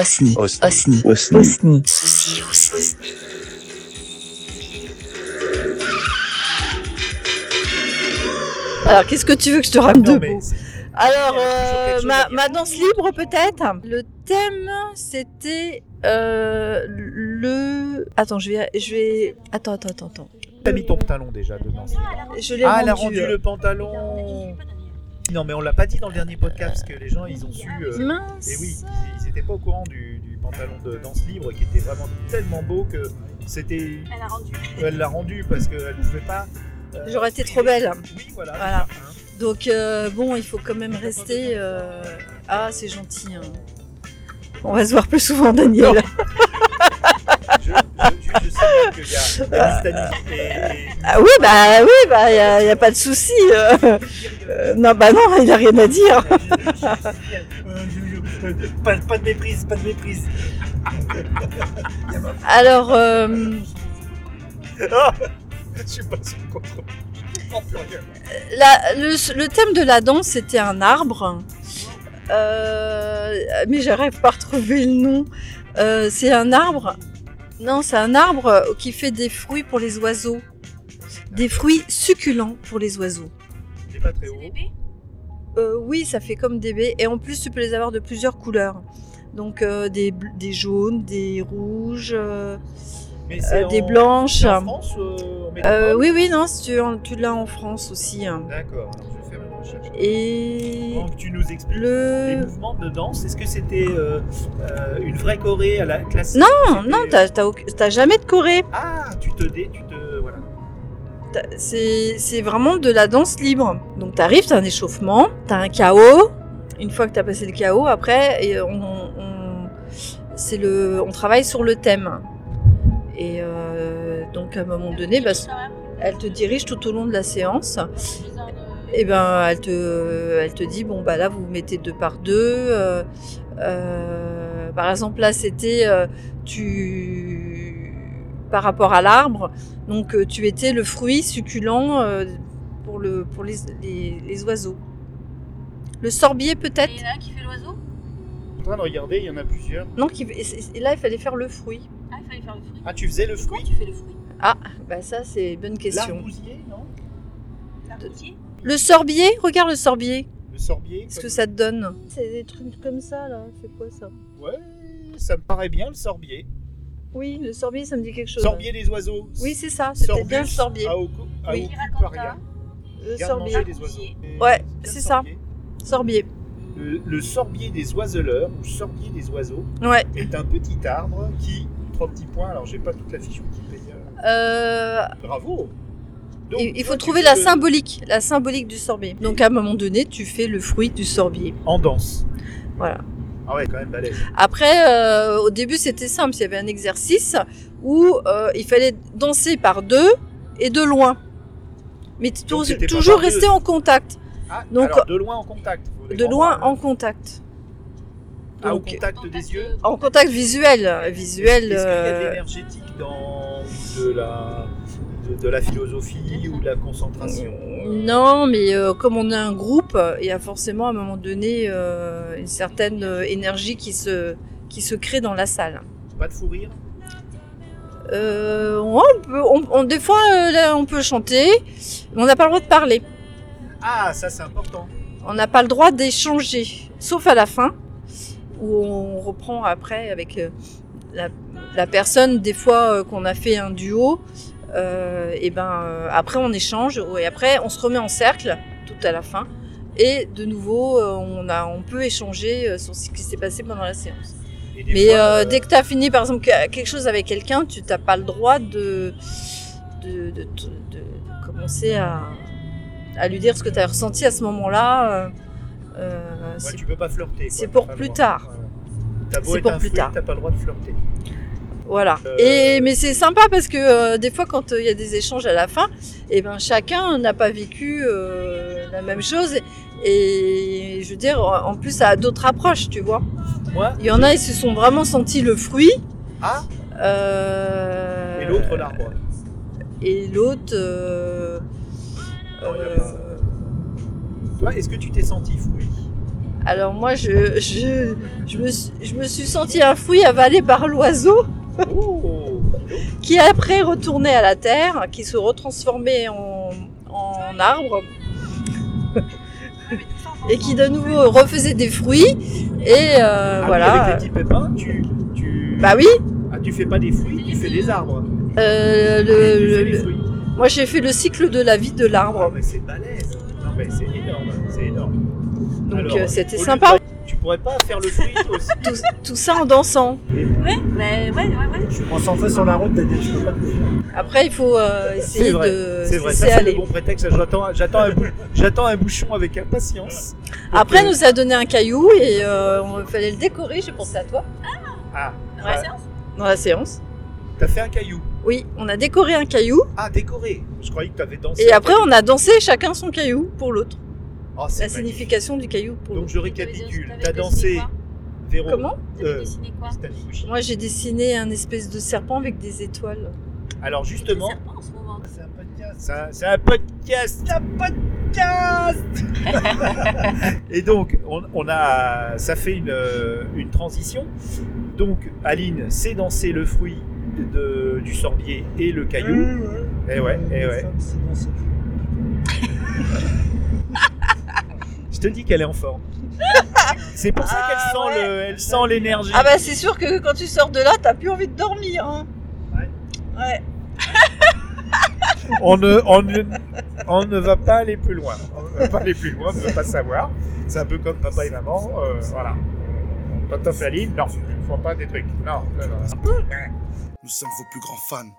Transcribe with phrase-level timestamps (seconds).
[0.00, 0.34] Osni.
[0.36, 1.02] Osni.
[1.04, 2.42] Osni.
[2.50, 2.96] Osni.
[8.86, 10.40] Alors, qu'est-ce que tu veux que je te ramène Non, de mais beau
[10.94, 13.62] Alors, euh, ma, ma danse libre peut-être?
[13.84, 18.06] Le thème, c'était euh, le...
[18.16, 18.70] Attends, je vais...
[18.74, 19.36] Je vais...
[19.52, 20.28] Attends, attends, attends, attends.
[20.64, 21.86] T'as mis ton pantalon déjà dedans.
[22.38, 23.18] Je l'ai Ah, elle a rendu.
[23.20, 24.56] rendu le pantalon.
[25.32, 27.44] Non, mais on l'a pas dit dans le dernier podcast parce que les gens ils
[27.44, 27.68] ont su.
[27.82, 28.48] euh, Mince.
[28.48, 31.62] Et oui, ils- ils étaient pas au courant du, du pantalon de danse libre qui
[31.64, 33.02] était vraiment tellement beau que
[33.46, 34.00] c'était.
[34.14, 34.52] Elle a rendu.
[34.82, 36.46] Elle l'a rendu parce qu'elle pouvait pas.
[36.94, 37.90] euh, J'aurais été trop belle.
[38.16, 38.52] Oui, voilà.
[38.56, 38.86] Voilà.
[39.38, 41.52] Donc, euh, bon, il faut quand même rester...
[41.54, 42.02] euh,
[42.46, 43.34] Ah, c'est gentil.
[43.36, 43.40] hein.
[44.64, 46.02] On va se voir plus souvent, Daniel.
[47.62, 47.72] Je, je,
[48.42, 52.08] je, je sais bien qu'il y a la Mistani et, et- Ah oui, bah oui,
[52.08, 52.30] bah
[52.60, 53.32] il n'y a, pas de souci.
[53.52, 53.98] euh.
[54.48, 56.24] Euh, non, bah non, il n'y a rien à dire.
[58.42, 58.52] Euh,
[58.84, 60.22] pas, pas de méprise, pas de méprise.
[62.48, 63.28] Alors, euh,
[64.92, 65.12] Ah,
[65.76, 66.16] je suis pas
[66.52, 66.84] contrôle.
[68.56, 71.42] La- le, le thème de la danse, c'était un arbre.
[72.30, 73.34] Euh,
[73.68, 75.24] mais j'arrive pas à retrouver le nom.
[75.78, 76.96] Euh, c'est un arbre.
[77.60, 80.38] Non, c'est un arbre qui fait des fruits pour les oiseaux.
[81.32, 83.30] Des fruits succulents pour les oiseaux.
[83.90, 84.34] Il est pas très haut.
[84.40, 84.70] C'est bébé
[85.58, 86.94] Euh, oui, ça fait comme des baies.
[86.98, 88.82] Et en plus, tu peux les avoir de plusieurs couleurs.
[89.34, 92.56] Donc euh, des, des jaunes, des rouges, euh,
[93.28, 94.40] Mais euh, c'est des en- blanches.
[94.40, 95.16] c'est En France, euh,
[95.50, 98.26] en Euh, oui, oui, non, tu, tu l'as en France aussi.
[98.26, 98.42] hein.
[98.48, 98.90] D'accord,
[99.98, 102.46] Et Donc tu nous expliques les le...
[102.46, 103.24] mouvements de danse.
[103.24, 104.20] Est-ce que c'était euh,
[104.60, 108.64] euh, une vraie choré à la classique Non, non, t'as t'as jamais de choré.
[108.72, 110.38] Ah, tu te dé, tu te voilà.
[111.56, 113.76] C'est c'est vraiment de la danse libre.
[113.98, 116.30] Donc t'arrives, t'as un échauffement, t'as un chaos.
[116.80, 119.68] Une fois que t'as passé le chaos, après, et on, on,
[120.34, 122.20] c'est le, on travaille sur le thème.
[123.16, 125.32] Et euh, donc à un moment donné, bah,
[126.00, 127.78] elle te dirige tout au long de la séance.
[128.92, 132.18] Et ben, elle te, elle te dit bon bah là vous vous mettez deux par
[132.18, 132.32] deux.
[132.34, 133.04] euh,
[133.58, 136.06] euh, par exemple là c'était euh,
[136.44, 137.94] tu
[138.50, 139.52] par rapport à l'arbre,
[139.86, 142.24] donc tu étais le fruit succulent euh,
[142.84, 144.76] pour le pour les, les, les oiseaux.
[146.02, 146.90] Le sorbier peut-être?
[146.92, 147.76] Il y en a un qui fait l'oiseau?
[148.58, 149.86] En train de regarder, il y en a plusieurs.
[149.96, 151.88] Non qui et là il fallait faire le fruit.
[152.10, 152.82] Ah, il fallait faire le fruit.
[152.84, 153.62] Ah, tu faisais le fruit?
[153.64, 154.16] tu fais le fruit?
[154.88, 156.14] Bah ça c'est une bonne question.
[156.14, 156.84] L'arbousier, non?
[157.88, 160.26] L'argousier Le sorbier, regarde le sorbier.
[160.52, 163.46] Le sorbier Qu'est-ce que ça te donne C'est des trucs comme ça là.
[163.60, 164.08] C'est quoi ça?
[164.40, 164.58] Ouais,
[165.16, 166.46] ça me paraît bien le sorbier.
[167.14, 168.42] Oui, le sorbier ça me dit quelque chose.
[168.42, 169.28] Sorbier des oiseaux.
[169.42, 169.92] Oui c'est ça.
[169.94, 170.86] C'était bien le sorbier.
[170.86, 171.68] Aoco- Oui.
[171.92, 172.36] Aocuparia.
[173.02, 173.64] Le sorbier.
[173.64, 174.02] des oiseaux.
[174.40, 175.14] Ouais, c'est ça.
[175.14, 175.38] sorbier.
[175.84, 176.26] Sorbier.
[176.76, 180.04] Le, le sorbier des oiseleurs, ou sorbier des oiseaux, Ouais.
[180.16, 183.94] est un petit arbre qui, trois petits points, alors j'ai pas toute la fiche Wikipédia.
[184.24, 185.68] Euh, Bravo
[186.50, 189.14] Donc, il faut trouver la symbolique, la symbolique du sorbier.
[189.20, 191.54] Donc à un moment donné, tu fais le fruit du sorbier.
[191.64, 192.26] En danse.
[192.76, 192.98] Voilà.
[193.46, 194.16] Ah ouais, quand même balèze.
[194.36, 196.34] Après, euh, au début, c'était simple.
[196.36, 197.36] Il y avait un exercice
[197.82, 200.10] où euh, il fallait danser par deux
[200.58, 201.16] et de loin.
[202.18, 204.18] Mais Donc, toujours rester en contact.
[204.50, 205.86] Ah, Donc, alors de loin en contact.
[206.10, 207.42] De loin en contact.
[208.62, 209.66] Ah, au donc- contact des yeux.
[209.82, 211.12] En contact visuel.
[211.12, 211.72] Visuel.
[211.72, 213.62] Est-ce qu'il y a de euh, l'énergétique dans
[213.98, 214.66] de la,
[215.30, 217.52] de, de la philosophie ou de la concentration
[217.86, 221.16] Non, mais euh, comme on est un groupe, il y a forcément à un moment
[221.16, 224.34] donné euh, une certaine euh, énergie qui se,
[224.68, 225.82] qui se crée dans la salle.
[226.18, 226.70] Pas de fou rire?
[228.12, 231.46] Euh, on peut, on- on- des fois, euh, là, on peut chanter,
[232.14, 233.02] mais on n'a pas le droit de parler.
[233.82, 234.88] Ah, ça c'est important.
[235.26, 236.66] On n'a pas le droit d'échanger,
[236.98, 237.70] sauf à la fin,
[238.60, 240.48] où on reprend après avec euh,
[241.14, 241.28] la,
[241.76, 244.59] la personne, des fois euh, qu'on a fait un duo, euh,
[245.40, 249.12] et ben euh, après on échange, et après on se remet en cercle, tout à
[249.12, 249.46] la fin,
[249.96, 253.62] et de nouveau euh, on, a, on peut échanger euh, sur ce qui s'est passé
[253.62, 254.34] pendant la séance.
[254.86, 257.26] Mais fois, euh, euh, dès que tu as fini par exemple que- quelque chose avec
[257.26, 259.12] quelqu'un, tu n'as pas le droit de,
[260.02, 260.46] de, de-
[261.44, 262.22] commencer à,
[263.18, 265.12] à lui dire ce que tu as ressenti à ce moment-là.
[265.12, 265.28] euh,
[265.98, 267.50] euh, ouais, tu peux pas flirter.
[267.50, 268.48] c'est pour plus tard.
[269.42, 270.10] C'est pour plus tard.
[270.14, 270.94] t'as pas le droit de flirter.
[271.90, 272.18] Voilà.
[272.24, 274.94] Euh, Et mais c'est sympa parce que euh, des fois quand euh, il y a
[274.94, 275.86] des échanges à la fin,
[276.30, 279.52] et ben chacun n'a pas vécu euh, la même chose
[280.04, 283.20] et je veux dire en plus ça a d'autres approches, tu vois.
[283.74, 285.92] Moi, Il y en a ils se sont vraiment sentis le fruit.
[286.42, 286.62] Ah,
[288.40, 289.10] et l'autre l'arbre.
[290.02, 291.60] Et l'autre.
[292.60, 292.72] pas.
[294.60, 295.88] Toi, est-ce que tu t'es senti fruit?
[296.66, 298.14] Alors moi, je, je,
[298.46, 301.46] je, me, suis- je me suis senti un fruit avalé par l'oiseau
[303.22, 306.70] qui après retournait à la terre, qui se retransformait en,
[307.10, 308.02] en arbre
[310.50, 312.36] et qui de nouveau refaisait des fruits.
[312.84, 313.92] Et euh, Ah voilà.
[314.02, 315.76] avec les petits pépins, tu, tu...
[315.80, 316.06] Bah oui,
[316.52, 318.22] Ah, tu fais pas des fruits, tu fais des arbres.
[318.58, 320.14] euh, le, le- le-
[320.56, 322.50] moi j'ai fait le cycle de la vie de Ah, l'arbre.
[322.54, 323.30] mais c'est balèze.
[323.64, 325.12] Non, mais c'est énorme, c'est énorme.
[325.90, 326.96] Donc euh, c'était sympa.
[327.40, 328.90] Tu pourrais pas faire le fruit aussi Tout,
[329.24, 330.18] tout ça en dansant.
[330.30, 331.86] Ouais, ouais, ouais, ouais, ouais.
[331.88, 333.52] Je prends 100 fois sur la route, t'as dit, je peux pas.
[334.14, 337.26] Après, il faut euh, essayer C'est vrai, de C'est vrai, ça c'est le bon prétexte.
[337.34, 340.34] J'attends, j'attends, un, bou- j'attends un bouchon avec impatience.
[340.70, 343.80] Après, elle nous a donné un caillou et euh, on fallait le décorer.
[343.80, 344.44] J'ai pensé à toi
[345.14, 345.70] Ah, Dans Ouais.
[345.76, 346.00] la séance
[346.36, 347.00] dans la séance.
[347.58, 348.20] t'as fait un caillou.
[348.44, 350.62] Oui, on a décoré un caillou Ah, décoré.
[350.82, 351.62] Je croyais que t'avais dansé.
[351.62, 353.96] et après on a dansé chacun son caillou pour l'autre.
[354.56, 354.90] Oh, c'est La magnifique.
[355.06, 357.08] signification du caillou pour Donc je récapitule.
[357.22, 357.80] T'as dessiné dansé
[358.50, 358.68] Véro.
[358.70, 359.88] Comment Euh, dessiné quoi.
[360.48, 363.30] Moi j'ai dessiné un espèce de serpent avec des étoiles.
[363.82, 365.20] Alors justement, serpents en ce moment.
[365.24, 365.94] C'est un podcast.
[365.98, 367.46] c'est un, c'est un podcast.
[367.50, 369.04] Un podcast.
[370.70, 374.24] Et donc, on, on a, ça fait une, euh, une transition.
[374.96, 376.98] Donc, Aline sait danser le fruit
[377.52, 379.44] de- du sorbier et le caillou.
[380.08, 380.84] Eh ouais, eh ouais.
[385.22, 386.00] Je te dis qu'elle est en forme.
[387.14, 388.26] C'est pour ça Ah, qu'elle sent ouais.
[388.28, 389.32] le- elle sent l'énergie.
[389.34, 392.04] Ah bah c'est sûr que quand tu sors de là, t'as plus envie de dormir.
[392.06, 392.26] Hein.
[392.74, 392.88] Ouais.
[393.36, 393.62] Ouais.
[395.60, 396.42] on, ne, on, ne,
[397.06, 398.34] on ne va pas aller plus loin.
[398.56, 400.30] On ne va pas aller plus loin, on ne veut pas savoir.
[400.68, 401.90] C'est un peu comme papa et maman.
[401.98, 402.54] euh, voilà.
[403.50, 405.26] Quand t'offres la ligne, non, il ne faut pas des trucs.
[405.44, 406.24] Non, non, non.
[407.22, 408.30] Nous sommes vos plus grands fans.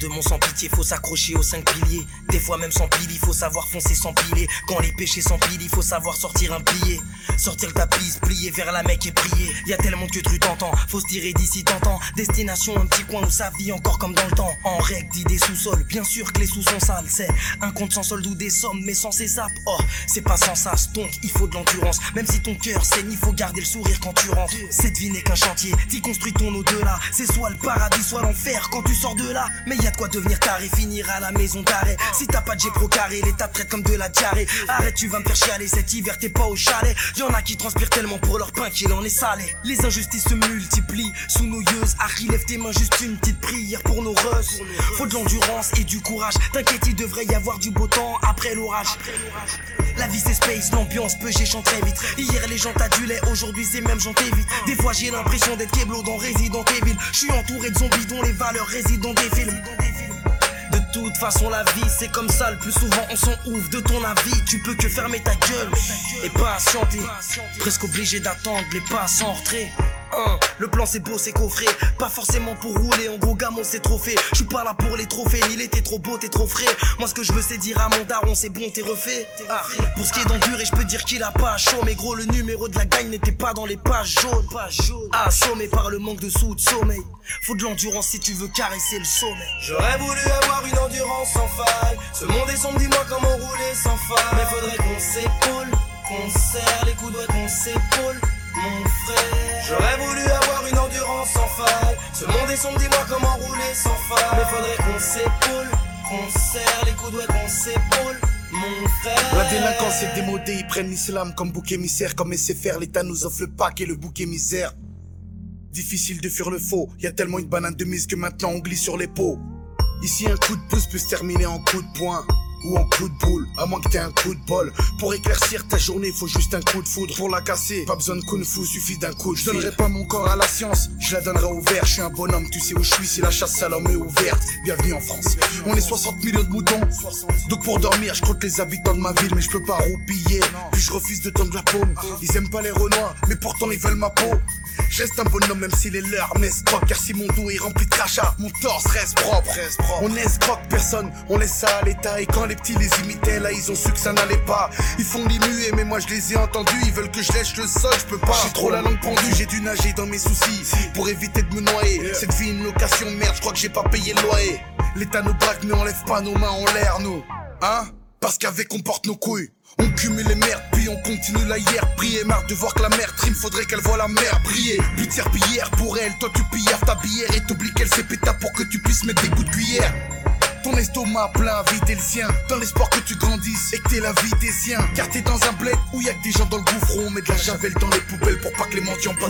[0.00, 2.04] De mon sans pitié, faut s'accrocher aux cinq piliers.
[2.30, 4.48] Des fois même sans pile, il faut savoir foncer sans piler.
[4.66, 6.98] Quand les péchés s'empilent, il faut savoir sortir un billet.
[7.36, 9.52] Sortir le tapis, plier vers la mec et prier.
[9.66, 12.00] Y a tellement que tu t'entends, faut se tirer d'ici t'entends.
[12.16, 14.52] Destination, un petit coin où ça vit encore comme dans le temps.
[14.64, 17.06] En règle d'idées sous-sol, bien sûr que les sous sont sales.
[17.08, 17.28] C'est
[17.60, 19.52] un compte sans solde ou des sommes, mais sans ses sapes.
[19.66, 22.00] Oh, c'est pas sans sas, donc il faut de l'endurance.
[22.14, 24.54] Même si ton cœur saigne, il faut garder le sourire quand tu rentres.
[24.70, 26.98] Cette vie n'est qu'un chantier, t'y construis ton au-delà.
[27.12, 29.46] C'est soit le paradis, soit l'enfer quand tu sors de là.
[29.66, 31.96] Mais y a de quoi devenir carré, finir à la maison d'arrêt.
[32.12, 34.46] Si t'as pas de pro carré, l'état te traite comme de la diarrhée.
[34.68, 36.96] Arrête, tu vas me faire chialer, cet hiver t'es pas au chalet.
[37.16, 39.44] Y'en a qui transpirent tellement pour leur pain qu'il en est salé.
[39.64, 41.82] Les injustices se multiplient sous nos yeux.
[41.98, 44.60] Harry, lève tes mains, juste une petite prière pour nos russes.
[44.96, 46.34] Faut de l'endurance et du courage.
[46.52, 48.88] T'inquiète, il devrait y avoir du beau temps après l'orage.
[50.02, 51.94] La vie c'est space, l'ambiance peut j'échante très vite.
[52.18, 54.48] Hier les gens t'adulaient, aujourd'hui c'est même j'en t'évite.
[54.66, 56.96] Des fois j'ai l'impression d'être Keblo dans Resident Evil.
[57.12, 59.62] Je suis entouré de zombies dont les valeurs résident des films.
[60.72, 63.78] De toute façon la vie c'est comme ça, le plus souvent on s'en ouvre de
[63.78, 64.44] ton avis.
[64.44, 65.70] Tu peux que fermer ta gueule
[66.24, 66.98] et patienter.
[67.60, 69.70] Presque obligé d'attendre les pas sans retrait.
[70.58, 71.66] Le plan c'est beau, c'est coffré.
[71.98, 74.14] Pas forcément pour rouler, en gros gamin c'est trophée.
[74.30, 76.72] Je suis pas là pour les trophées, il était trop beau, t'es trop frais.
[76.98, 79.26] Moi ce que je veux c'est dire à mon daron, c'est bon, t'es refait.
[79.48, 79.62] Ah,
[79.96, 81.80] pour ce qui est d'endurer, je peux dire qu'il a pas chaud.
[81.84, 84.46] Mais gros, le numéro de la gagne n'était pas dans les pages jaunes.
[85.12, 87.02] Assommé par le manque de sous, de sommeil.
[87.42, 89.48] Faut de l'endurance si tu veux caresser le sommeil.
[89.60, 91.98] J'aurais voulu avoir une endurance sans faille.
[92.12, 94.24] Ce monde est sombre, dis-moi comment rouler sans faille.
[94.36, 95.70] Mais faudrait qu'on s'épaule,
[96.06, 98.20] qu'on serre les coudes, ouais, qu'on s'épaule.
[98.54, 101.96] Mon frère, j'aurais voulu avoir une endurance sans faille.
[102.12, 104.38] Ce monde est sombre, dis-moi comment rouler sans faille.
[104.38, 105.70] Mais faudrait qu'on s'épaule,
[106.08, 108.20] qu'on serre les coudes, ouais, qu'on s'épaule.
[108.52, 112.14] Mon frère, La délinquance est démodée, ils prennent l'islam comme bouc émissaire.
[112.14, 114.74] Comme SFR, l'État nous offre le pack et le bouc émissaire.
[115.70, 118.58] Difficile de fuir le faux, y a tellement une banane de mise que maintenant on
[118.58, 119.38] glisse sur les pots.
[120.02, 122.26] Ici un coup de pouce peut se terminer en coup de poing
[122.64, 124.72] ou en coup de boule, à moins que t'aies un coup de bol.
[124.98, 127.14] Pour éclaircir ta journée, faut juste un coup de foudre.
[127.16, 129.88] Pour la casser, pas besoin de kung fu, suffit d'un coup de Je donnerai pas
[129.88, 131.84] mon corps à la science, je la donnerai au vert.
[131.84, 133.96] Je suis un bonhomme, tu sais où je suis si la chasse à l'homme est
[133.96, 134.42] ouverte.
[134.64, 135.36] Bienvenue en France.
[135.66, 136.80] On est 60 millions de moutons,
[137.48, 140.40] donc pour dormir, je compte les habitants de ma ville, mais je peux pas roupiller.
[140.72, 141.94] Puis je refuse de tendre la paume.
[142.22, 144.32] Ils aiment pas les renois, mais pourtant ils veulent ma peau.
[144.88, 147.86] Je reste un bonhomme même s'il est leur m'escroque Car si mon dos est rempli
[147.86, 149.50] de crachats, mon torse reste propre,
[150.02, 153.50] On escroque personne, on laisse ça à l'état Et quand les petits les imitaient, là
[153.50, 154.68] ils ont su que ça n'allait pas.
[154.98, 156.82] Ils font les muets, mais moi je les ai entendus.
[156.84, 158.36] Ils veulent que je lèche le sol, je peux pas.
[158.44, 160.62] J'ai trop la langue pendue, j'ai dû nager dans mes soucis
[160.94, 162.12] Pour éviter de me noyer.
[162.14, 164.60] Cette vie une location, merde, je crois que j'ai pas payé le loyer.
[164.96, 167.24] L'état nous braque, mais on lève pas nos mains en l'air, nous.
[167.62, 167.86] Hein?
[168.20, 169.48] Parce qu'avec on porte nos couilles.
[169.78, 171.94] On cumule les merdes, puis on continue la hier.
[171.96, 174.78] Prier, marre de voir que la merde trime, faudrait qu'elle voit la mer briller.
[174.96, 177.34] But de serpillière pour elle, toi tu pilles ta bière.
[177.34, 179.94] Et t'oublies qu'elle s'est péta pour que tu puisses mettre des coups de cuillère.
[180.62, 182.28] Ton estomac plein, vide et le sien.
[182.48, 184.78] Dans l'espoir que tu grandisses et que t'aies la vie des siens.
[184.94, 186.98] Car t'es dans un bled où y a que des gens dans le gouffre.
[186.98, 189.26] On met de la javel dans les poubelles pour pas que les mendiants pas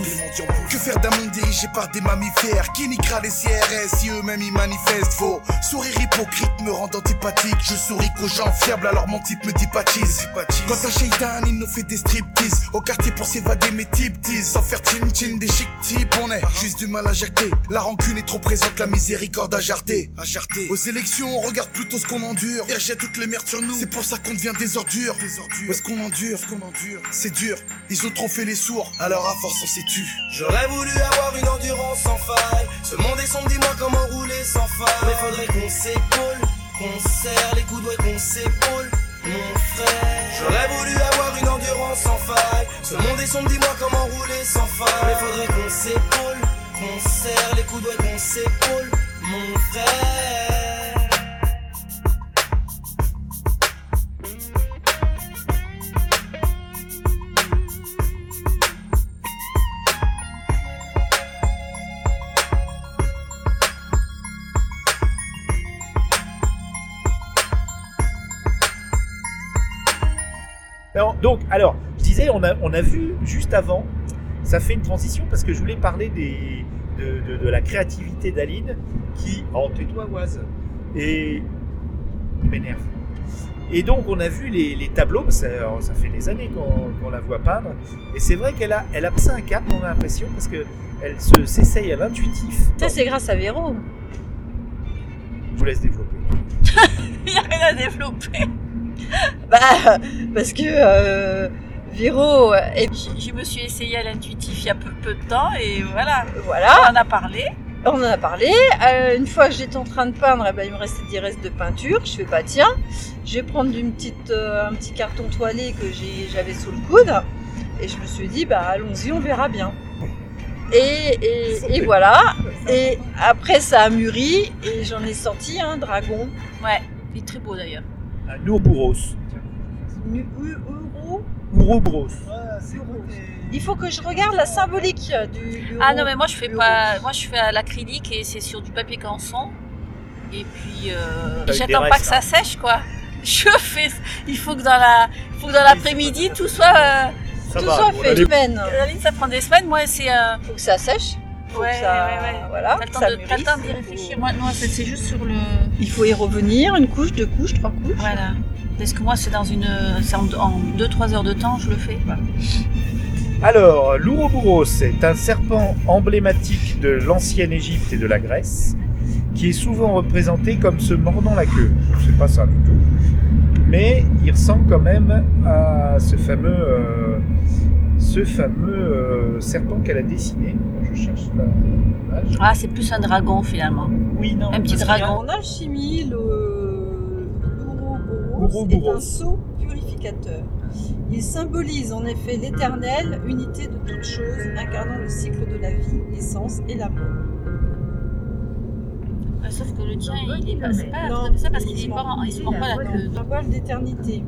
[0.70, 4.52] que faire d'un monde dirigé par des mammifères qui niquera les CRS si eux-mêmes ils
[4.52, 5.40] manifestent faux.
[5.62, 7.56] Sourire hypocrite me rend antipathique.
[7.62, 10.28] Je souris qu'aux gens fiables alors mon type me dipatise.
[10.68, 12.64] Quand un shaitan il nous fait des striptease.
[12.72, 14.52] Au quartier pour s'évader mes types disent.
[14.52, 16.14] Sans faire chin chin des chic types.
[16.22, 17.50] On est juste du mal à jacter.
[17.70, 20.10] La rancune est trop présente, la miséricorde à jarter.
[20.18, 20.68] À jarter.
[20.68, 22.64] Aux élections on regarde plutôt ce qu'on endure.
[22.68, 23.74] Et rejette toutes les merdes sur nous.
[23.78, 25.14] C'est pour ça qu'on devient des ordures.
[25.16, 25.70] Des ordures.
[25.70, 27.00] Est-ce qu'on endure Ce qu'on endure.
[27.10, 27.56] C'est dur.
[27.90, 28.92] Ils ont trop fait les sourds.
[28.98, 30.04] Alors à force on s'est tu.
[30.32, 32.66] J'aurais voulu avoir une endurance sans faille.
[32.82, 35.06] Ce monde est sombre, dis-moi comment rouler sans faille.
[35.06, 36.40] Mais faudrait qu'on s'épaule,
[36.78, 38.90] qu'on serre les coudes, ouais, qu'on s'épaule,
[39.24, 40.30] mon frère.
[40.38, 42.66] J'aurais voulu avoir une endurance sans faille.
[42.82, 45.06] Ce monde est sombre, dis-moi comment rouler sans faille.
[45.06, 46.40] Mais faudrait qu'on s'épaule,
[46.74, 48.90] qu'on serre les coudes, ouais, qu'on s'épaule,
[49.22, 50.62] mon frère.
[70.94, 73.84] Alors, donc, alors, je disais, on a, on a vu juste avant,
[74.42, 76.64] ça fait une transition parce que je voulais parler des,
[76.99, 78.76] de, de- de la créativité d'Aline
[79.14, 79.44] qui.
[79.54, 80.40] Oh, tais-toi, Oise
[80.94, 81.42] Et.
[82.42, 82.80] m'énerve.
[83.75, 85.46] Et donc, on a vu les, les tableaux, ça,
[85.80, 87.70] ça fait des années qu'on qu'on la voit peindre.
[88.14, 90.66] Et c'est vrai qu'elle a, elle a passé un cap, on a l'impression, parce qu'elle
[91.18, 92.54] se- s'essaye à l'intuitif.
[92.76, 93.75] Ça, c'est grâce à Véro.
[95.54, 96.16] Je vous laisse développer.
[97.26, 98.46] Il n'y a rien à développer.
[99.50, 99.99] Bah,
[100.35, 101.49] parce que euh,
[101.92, 105.23] Véro, et Je, je me suis essayée à l'intuitif il y a peu, peu de
[105.28, 107.45] temps et voilà, voilà, on en a parlé.
[107.85, 108.50] on en a parlé.
[108.87, 111.19] Euh, une fois que j'étais en train de peindre, eh ben, il me restait des
[111.21, 112.00] restes de peinture.
[112.04, 112.71] Je fais pas tiens,
[113.26, 115.87] je vais prendre une petite, euh, un petit carton toilé que
[116.33, 117.12] j'avais sous le coude.
[117.81, 119.73] Et je me suis dit, bah allons-y, on verra bien.
[120.73, 122.23] Et, et, et voilà.
[122.69, 126.28] Et après, ça a mûri et j'en ai sorti un dragon.
[126.64, 126.81] Ouais,
[127.14, 127.83] il est très beau d'ailleurs.
[130.12, 130.26] U-
[130.68, 131.24] euro.
[131.54, 132.08] Ouroboros.
[133.52, 135.60] Il faut que je regarde la symbolique du.
[135.60, 138.40] du Ah non mais moi je fais pas, moi je fais à l'acrylique et c'est
[138.40, 139.50] sur du papier canson.
[140.32, 142.80] Et puis euh, j'attends pas que ça sèche quoi.
[143.24, 143.88] Je fais,
[144.26, 146.66] il faut que dans la, il faut que dans l'après-midi tout soit.
[146.74, 147.04] euh,
[147.52, 148.14] Ça Tout va, ça on fait
[148.86, 149.66] ligne ça prend des semaines.
[149.68, 151.12] Moi c'est, euh, Faut que ça sèche.
[151.52, 152.40] Faut ouais, que ça, ouais, ouais.
[152.49, 152.78] Voilà.
[152.92, 153.44] T'as le temps mûrisse.
[153.44, 154.18] temps d'y réfléchir.
[154.18, 155.35] Moi non c'est c'est juste sur le.
[155.80, 157.97] Il faut y revenir, une couche, deux couches, trois couches.
[157.97, 158.32] Voilà.
[158.78, 159.66] Parce que moi c'est dans une,
[160.02, 160.26] c'est en
[160.78, 161.99] 2-3 heures de temps je le fais.
[163.44, 168.76] Alors, l'Ouroboros est un serpent emblématique de l'ancienne Égypte et de la Grèce,
[169.35, 171.73] qui est souvent représenté comme se mordant la queue.
[172.04, 172.78] C'est pas ça du tout.
[173.66, 177.18] Mais il ressemble quand même à ce fameux, euh,
[178.02, 180.56] ce fameux euh, serpent qu'elle a dessiné.
[180.82, 182.37] Je cherche l'image.
[182.40, 183.88] Ah c'est plus un dragon finalement.
[184.18, 184.52] Oui, non.
[184.52, 185.21] Un petit dragon.
[185.21, 186.18] En alchimie, le
[188.40, 190.42] l'Ouroboros est un sceau purificateur.
[191.12, 196.00] Il symbolise en effet l'éternelle unité de toutes choses, incarnant le cycle de la vie,
[196.12, 197.02] l'essence et la mort.
[199.49, 201.37] Sauf que le tien il est pas, c'est pas Non.
[201.37, 203.11] ça parce qu'il est pas, en- il se mord pas la queue.
[203.14, 204.25] Symbole d'éternité.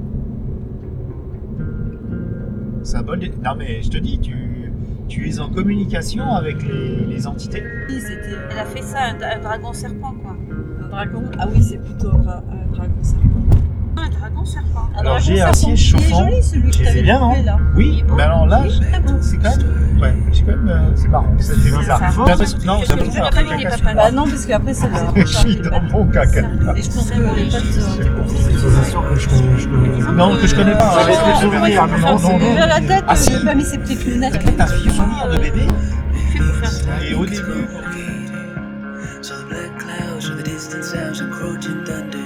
[2.85, 4.71] Symbole Non, mais je te dis, tu,
[5.09, 7.63] tu es en communication avec les, les entités.
[7.89, 10.37] Oui, c'était Elle a fait ça, un, un dragon serpent quoi.
[10.85, 11.23] un dragon?
[11.39, 13.29] Ah oui, c'est plutôt un, dra- un dragon serpent.
[13.97, 14.89] Un dragon serpent.
[14.95, 15.77] Un Alors, dragon j'ai un serpent.
[15.77, 16.27] siège chauffant.
[16.27, 17.59] Il est joli celui que t'avais bien, là.
[17.77, 18.63] Oui, mais alors là,
[19.21, 20.01] c'est quand même.
[20.01, 20.69] Ouais, c'est quand même.
[20.69, 21.27] euh, C'est marrant.
[21.39, 22.01] Fait bizarre.
[22.19, 22.55] Non, Parce
[23.95, 26.41] Bah non, qu'après ça faisait Je suis dans mon caca.
[26.77, 27.63] Et je pense que les pattes.
[28.67, 29.59] Euh, que je connais.
[29.59, 30.13] Je connais.
[30.13, 30.95] Non, que je connais pas.
[30.97, 32.51] Ah, Avec les souvenirs, non, mais non, non, c'est non, non.
[32.55, 33.33] déjà la tête, Ah, si.
[33.33, 34.39] j'ai pas mis ses petites lunettes.
[34.57, 35.67] T'as un souvenir de bébé
[36.33, 36.91] Fait pour faire ça.
[37.09, 37.67] Et au début,
[39.23, 42.19] So the black clouds show the distant sounds encroaching thunder.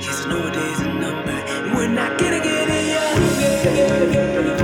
[0.00, 1.32] Yes, I know a days a number.
[1.32, 2.86] And we're not gonna get it
[4.54, 4.61] young.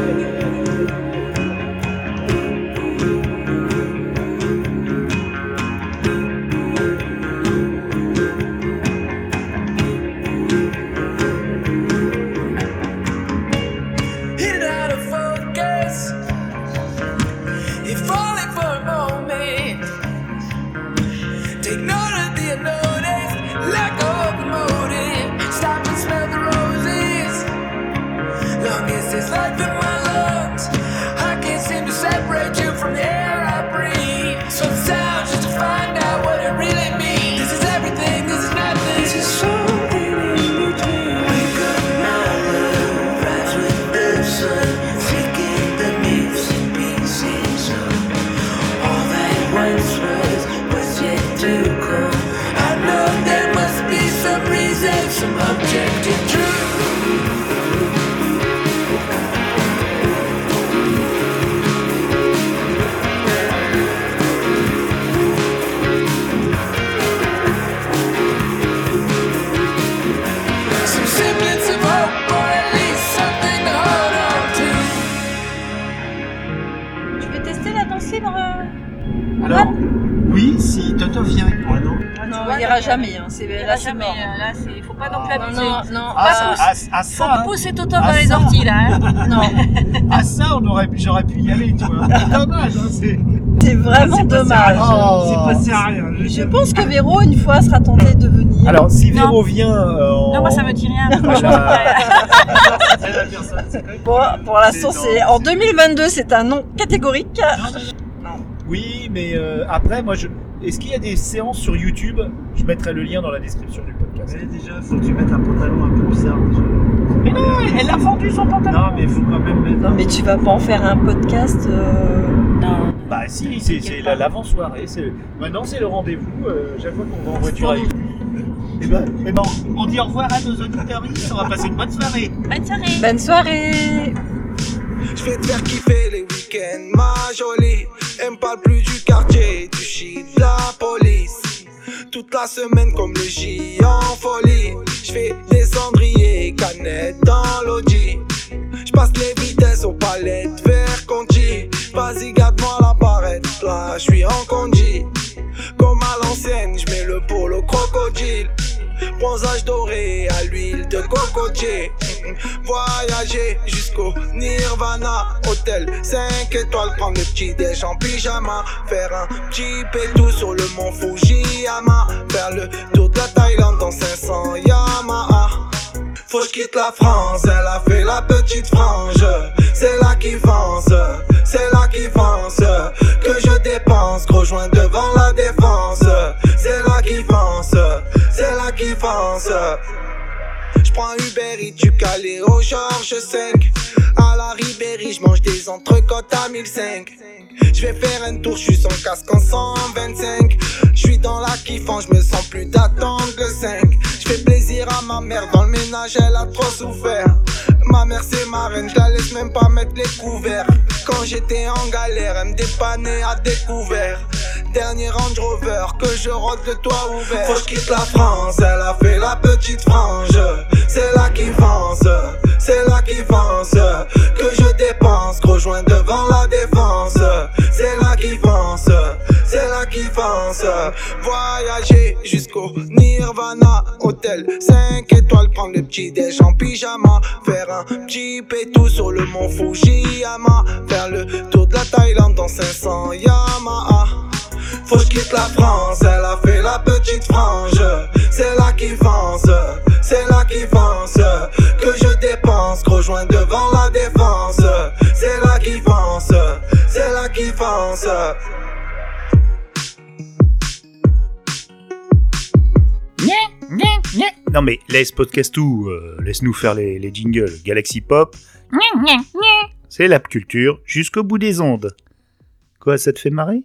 [83.38, 84.14] C'est Là, c'est jamais, mort.
[84.16, 85.61] euh, là, c'est, faut pas non plus abuser.
[85.61, 86.07] Non, non.
[86.16, 86.33] Ah,
[86.75, 87.42] Faut ça, hein.
[87.45, 88.73] pousser Toto dans les orties, là.
[88.90, 88.99] hein.
[89.28, 89.42] non,
[90.11, 92.07] Ah, ça, on aurait pu, j'aurais pu y aller, tu vois.
[92.09, 93.18] Dommage, hein, c'est.
[93.62, 94.76] c'est vraiment à dommage.
[94.80, 95.25] Oh.
[95.28, 96.04] C'est passé à rien.
[96.26, 98.68] Je pense que Véro, une fois, sera tenté de venir.
[98.68, 99.23] Alors, si Non.
[99.23, 99.73] Véro vient.
[99.73, 101.09] euh, Non, moi, ça me dit rien.
[101.16, 101.78] à
[104.04, 107.40] Bon, pour l'instant, C'est c'est en 2022, c'est un nom catégorique.
[108.68, 110.28] Oui, mais euh, après, moi, je.
[110.62, 112.21] Est-ce qu'il y a des séances sur YouTube?
[112.57, 114.37] Je mettrai le lien dans la description du podcast.
[114.41, 116.37] Mais déjà, faut que tu mettes un pantalon un peu bizarre.
[116.50, 116.62] déjà.
[117.23, 117.47] Mais non,
[117.81, 118.79] elle a vendu son pantalon.
[118.79, 119.79] Non, mais il faut quand même mettre.
[119.79, 121.69] Non, mais tu vas pas en faire un podcast.
[121.71, 122.27] euh,
[122.61, 122.93] non.
[123.09, 124.83] Bah si, c'est c'est la- l'avant-soirée.
[124.87, 126.47] c'est- Maintenant, c'est le rendez-vous.
[126.47, 127.85] euh, chaque fois qu'on va en voiture avec
[128.83, 129.43] Eh ben, eh ben,
[129.77, 131.03] on dit au revoir à nos auditeurs.
[131.33, 132.31] On va passer une bonne soirée.
[132.49, 133.00] Bonne soirée.
[133.00, 134.15] Bonne soirée.
[135.17, 137.87] Je vais te faire kiffer les week-ends, ma jolie.
[138.23, 138.77] Elle me parle plus
[142.19, 144.75] Toute la semaine comme le J en folie.
[145.05, 148.19] Je fais des cendriers, canettes dans l'audi.
[148.85, 151.71] Je passe les vitesses aux palettes vers Conti.
[151.95, 155.05] Vas-y, garde-moi la barrette, là, je suis en condi.
[155.79, 158.51] Comme à l'ancienne, je mets le polo crocodile.
[159.21, 161.93] Bronzage doré à l'huile de cocotier.
[162.65, 165.41] Voyager jusqu'au Nirvana.
[165.49, 168.65] Hôtel 5 étoiles, prendre le petit déj en pyjama.
[168.87, 171.88] Faire un petit pétou sur le mont Fujiyama.
[172.50, 175.49] De la Thaïlande dans 500 Yamaha.
[176.28, 179.26] Faut que quitte la France, elle a fait la petite frange.
[179.75, 180.89] C'est là qui fonce,
[181.45, 182.65] c'est là qui fonce.
[183.23, 186.04] Que je dépense, gros joint devant la défense.
[186.56, 187.75] C'est là qui fonce,
[188.32, 189.50] c'est là qui fonce.
[190.99, 193.71] Prends Uber Eats du Calais au Georges 5
[194.17, 197.13] À la Ribéry, je mange des entrecôtes à 1005
[197.73, 200.58] Je vais faire un tour, je suis sans casque en 125
[200.93, 204.89] Je suis dans la kiffant, je me sens plus d'attendre le 5 Je fais plaisir
[204.93, 207.32] à ma mère, dans le ménage elle a trop souffert.
[207.84, 210.67] Ma mère c'est ma reine, je la laisse même pas mettre les couverts.
[211.06, 214.19] Quand j'étais en galère, elle me dépannait à découvert
[214.73, 217.47] Dernier Range Rover, que je rôde le toit ouvert.
[217.47, 220.39] Faut que je quitte la France, elle a fait la petite frange.
[220.87, 222.09] C'est là qui fonce,
[222.59, 227.19] c'est là qui fonce Que je dépense, gros joint devant la défense.
[227.73, 228.89] C'est là qui fonce,
[229.45, 230.65] c'est là qui fonce
[231.23, 238.43] Voyager jusqu'au Nirvana Hôtel 5 étoiles, prendre le petit déj en pyjama Faire un petit
[238.43, 243.98] pétou sur le mont Fujiyama Faire le tour de la Thaïlande dans 500 Yamaha
[244.89, 247.83] faut que quitte la France, elle a fait la petite frange.
[248.31, 249.51] C'est là qui fonce,
[250.03, 251.19] c'est là qui fonce.
[251.81, 254.61] Que je dépense, gros joint devant la défense.
[255.15, 256.33] C'est là qui fonce,
[256.89, 258.07] c'est là qui fonce.
[264.53, 267.53] Non mais laisse podcast tout, euh, laisse-nous faire les, les jingles.
[267.65, 268.35] Galaxy Pop,
[269.91, 271.95] c'est la culture jusqu'au bout des ondes.
[272.81, 273.65] Quoi, ça te fait marrer?